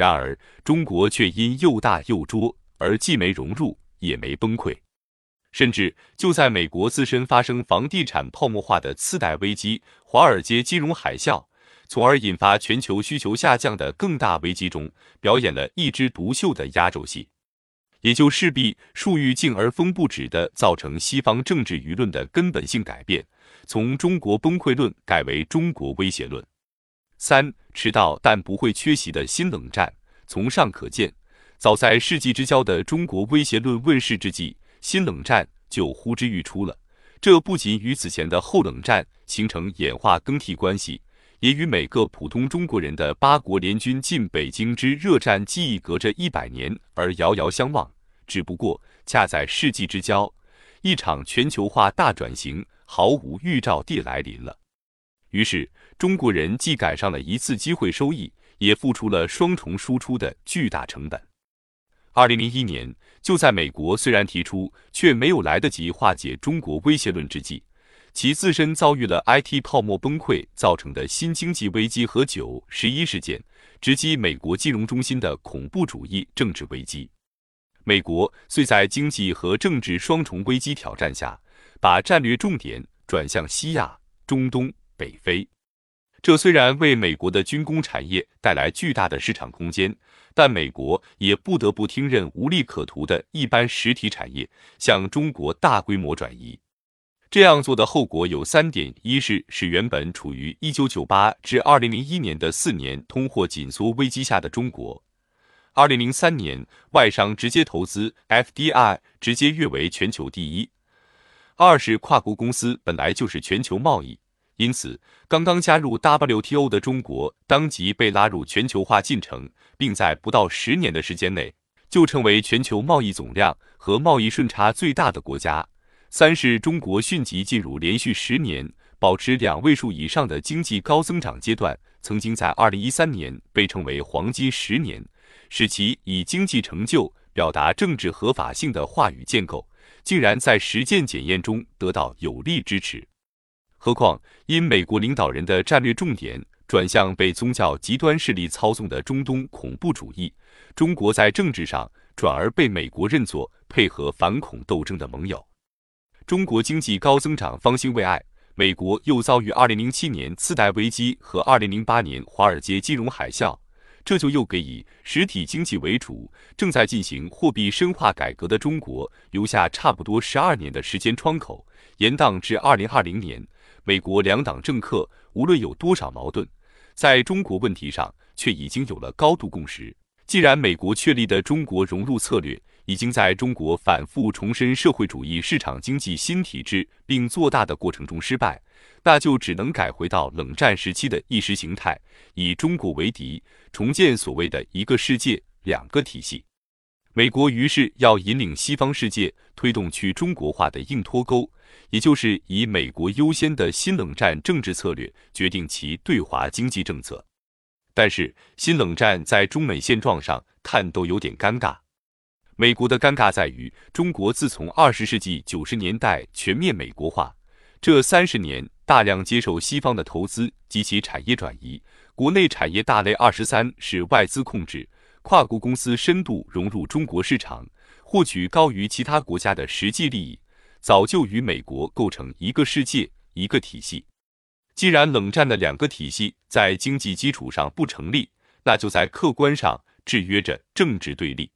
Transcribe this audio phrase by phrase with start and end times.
[0.00, 4.74] 然而，中国却因又大又拙而既没融入，也没崩溃。
[5.52, 11.44] 甚至就在美国自身发生房地产泡沫化的次贷危机——华尔街金融海啸，
[11.86, 14.90] 从而引发全球需求下降的更大危机中，
[15.20, 17.28] 表演了一枝独秀的压轴戏，
[18.00, 23.26] 也就势必树欲静而风不止的造成西方政治舆论的根本性改变，
[23.66, 26.42] 从中国崩溃论改为中国威胁论。
[27.22, 29.92] 三迟到但不会缺席的新冷战，
[30.26, 31.12] 从上可见，
[31.58, 34.56] 早在世纪之交的中国威胁论问世之际。
[34.80, 36.74] 新冷战就呼之欲出了，
[37.20, 40.98] 这不仅与此前的后冷战形成演化更替关系，
[41.40, 47.88] 也与每个普通中国人的八国联军进北京之热战记忆隔着一百年而遥遥相望。
[48.26, 50.32] 只不过恰在世纪之交，
[50.80, 54.56] 一场全球化大转型毫无预兆地来临了。
[55.30, 61.20] 于是，中国人既赶上了一次机会收益，也付出了双重输出的巨大成本。
[62.12, 67.62] 二零零一年，就在美国虽然提出，却没有来得及化解中国威胁论之际，
[68.12, 73.40] 其自身遭遇了 IT 泡沫崩溃造成的新经济危机和九十一事件，
[73.80, 77.08] 直击美国金融中心的恐怖主义政治危机。
[77.84, 81.40] 美国虽在经济和政治双重危机挑战下，
[81.80, 84.70] 把战略重点转向西亚、中东、
[85.00, 85.48] 北非。
[86.20, 89.96] 这虽然为美国的军工产业带来巨大的市场空间，
[90.34, 94.46] 但美国也不得不听任无利可图的一般实体产业
[94.78, 96.60] 向中国大规模转移。
[97.30, 105.02] 这样做的后果有三点：一是使原本处于一九九八至二零零一年的四年通货紧缩危机下的中国，
[105.72, 110.68] 二零零三年外商直接投资 FDI 直接跃为全球第一；
[111.56, 114.18] 二是跨国公司本来就是全球贸易。
[114.60, 121.50] 因此，刚刚加入 WTO 的中国当即被拉入全球化进程，并在不到十年的时间内
[121.88, 125.66] 就成为全球贸易总量和贸易顺差最大的国家。
[126.10, 135.02] 三是中国迅即进入连续十年保持两位数以上的经济高增长阶段，曾经在2013年被称为黄金十年，
[135.48, 139.66] 使其以经济成就表达政治合法性的话语建构，
[140.04, 143.08] 竟然在实践检验中得到有力支持。
[143.82, 150.30] 何况，因美国领导人的战略重点转向被宗教极端势力操纵的中东恐怖主义，
[150.76, 155.42] 中国在政治上转而被美国认作配合反恐斗争的盟友。
[156.26, 158.22] 中国经济高增长方兴未艾，
[158.54, 163.58] 美国又遭遇2007年次贷危机和2008年华尔街金融海啸，
[164.04, 171.66] 这就又给以实体经济为主、正在进行货币深化改革的中国留下差不多十二年的时间窗口，
[171.96, 173.42] 延宕至2020年。
[173.90, 176.46] 美国两党政客无论有多少矛盾，
[176.94, 179.92] 在中国问题上却已经有了高度共识。
[180.28, 188.62] 既然美国确立的中国融入策略已经在中国反复重申社会主义市场经济新体制并做大的过程中失败，
[189.02, 192.00] 那就只能改回到冷战时期的意识形态，
[192.34, 193.42] 以中国为敌，
[193.72, 196.44] 重建所谓的一个世界、两个体系。
[197.12, 201.50] 美国于是要引领西方世界推动去中国化的硬脱钩。
[201.90, 207.24] 也就是以美国优先的新冷战政治策略决定其对华经济政策，
[207.94, 211.76] 但是新冷战在中美现状上看都有点尴尬。
[212.56, 217.34] 美国的尴尬在于，中国自从二十世纪九十年代全面美国化，
[217.80, 221.82] 这三十年大量接受西方的投资及其产业转移，
[222.14, 224.86] 国内产业大类二十三是外资控制，
[225.22, 227.66] 跨国公司深度融入中国市场，
[228.04, 230.38] 获取高于其他国家的实际利益。
[230.80, 234.04] 早就与美国构成一个世界、一个体系。
[234.74, 238.30] 既然冷战的两个体系在经济基础上不成立，
[238.64, 241.50] 那就在客观上制约着政治对立。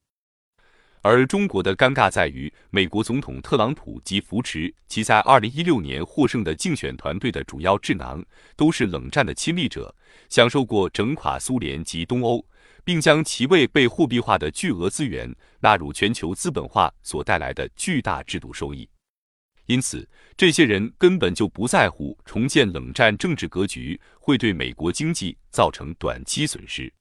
[1.00, 8.24] 而中国的尴尬在于，美国总统特朗普及扶持其在二零一六年获胜的竞选团队的主要智囊，
[8.56, 9.94] 都是冷战的亲历者，
[10.30, 12.46] 享受过整垮苏联及东欧，
[12.84, 18.88] 并将其未被货币化的巨额资源纳入全球资本化所带来的巨大制度收益。
[19.66, 20.06] 因此，
[20.36, 26.92] 这些人根本就不在乎重建冷战政治格局会对美国经济造成短期损失。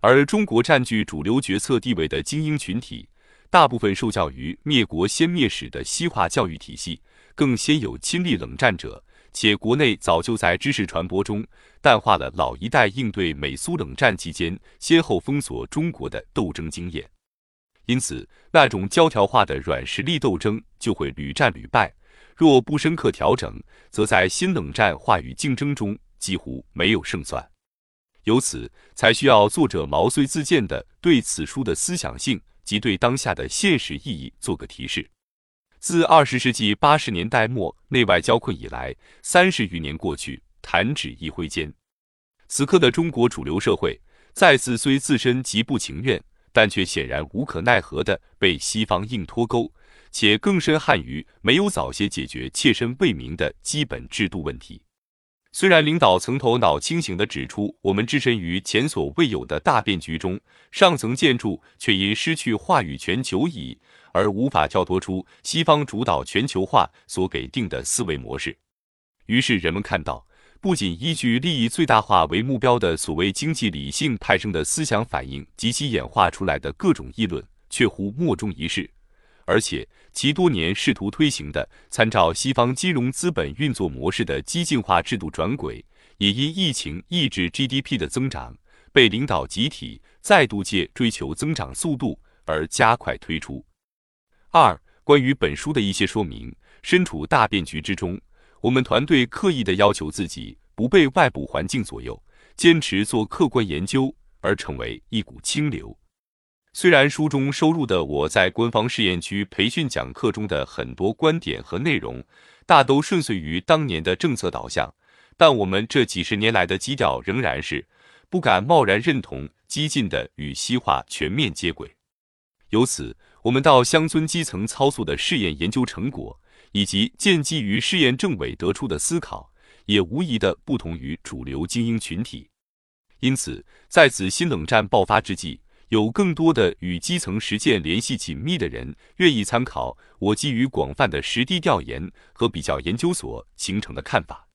[0.00, 3.08] 而中国占据主流决策地位的精英群体，
[3.50, 7.00] 大部分受教于灭国先灭史的西化教育体系，
[7.34, 9.02] 更先有亲历冷战者，
[9.32, 11.44] 且国内早就在知识传播中
[11.80, 17.08] 淡化了老一代应对美苏冷战期间先后封锁中国的斗争经验。
[17.86, 21.92] 因此，那种胶条化的软实力斗争就会屡战屡败。
[22.36, 27.50] 若不深刻调整，则在新冷战话语竞争中几乎没有胜算。
[28.24, 35.08] 由此才需要作者毛遂自荐的对此书的思想性及对当下的现实意义做个提示。
[35.78, 41.72] 自二十世纪八十年代末内外交困以来，三十余年过去，弹指一挥间，
[42.48, 44.00] 此刻的中国主流社会
[44.32, 46.20] 再次虽自身极不情愿，
[46.56, 49.70] 但却显然无可奈何的被西方硬脱钩，
[50.10, 54.80] 且更深憾于没有早些解决切身为民的基本制度问题。
[55.52, 60.40] 虽然领导曾头脑清醒地指出，我们置身于前所未有的大变局中，
[60.72, 63.78] 上层建筑却因失去话语权久矣，
[64.14, 68.56] 而无法跳脱出西方主导全球化所给定的思维模式。
[69.26, 70.26] 于是人们看到，
[70.66, 77.40] 不仅依据利益最大化为目标的所谓经济理性派生的思想反应及其演化出来的各种议论，
[77.70, 78.90] 确乎莫衷一是。
[79.44, 85.84] 而且，其多年试图推行的参照西方金融资本运作模式的激进化制度转轨，
[86.18, 88.52] 也因疫情抑制 GDP 的增长，
[88.92, 93.64] 被领导集体再度借追求增长速度而加快推出。
[94.50, 96.52] 二、关于本书的一些说明：
[96.82, 98.20] 身处大变局之中，
[98.66, 102.20] 我们团队刻意的要求自己不被外部环境左右，
[102.56, 105.96] 坚持做客观研究，而成为一股清流。
[106.72, 112.20] 虽然书中收录的我在官方试验区培训讲课中的很多观点和内容，
[112.66, 114.92] 大都顺遂于当年的政策导向，
[115.36, 117.86] 但我们这几十年来的基调仍然是
[118.28, 121.94] 不敢贸然认同激进的与西化全面接轨。
[122.70, 126.36] 由此，我们到乡村基层操作的试验研究成果，
[126.72, 129.52] 以及建基于试验政委得出的思考，
[129.84, 132.48] 也无疑的不同于主流精英群体。
[133.20, 135.60] 因此，在此新冷战爆发之际。
[135.90, 144.45] 有更多的与基层实践联系紧密的人，愿意参考我基于广泛的实地调研和比较研究所形成的看法。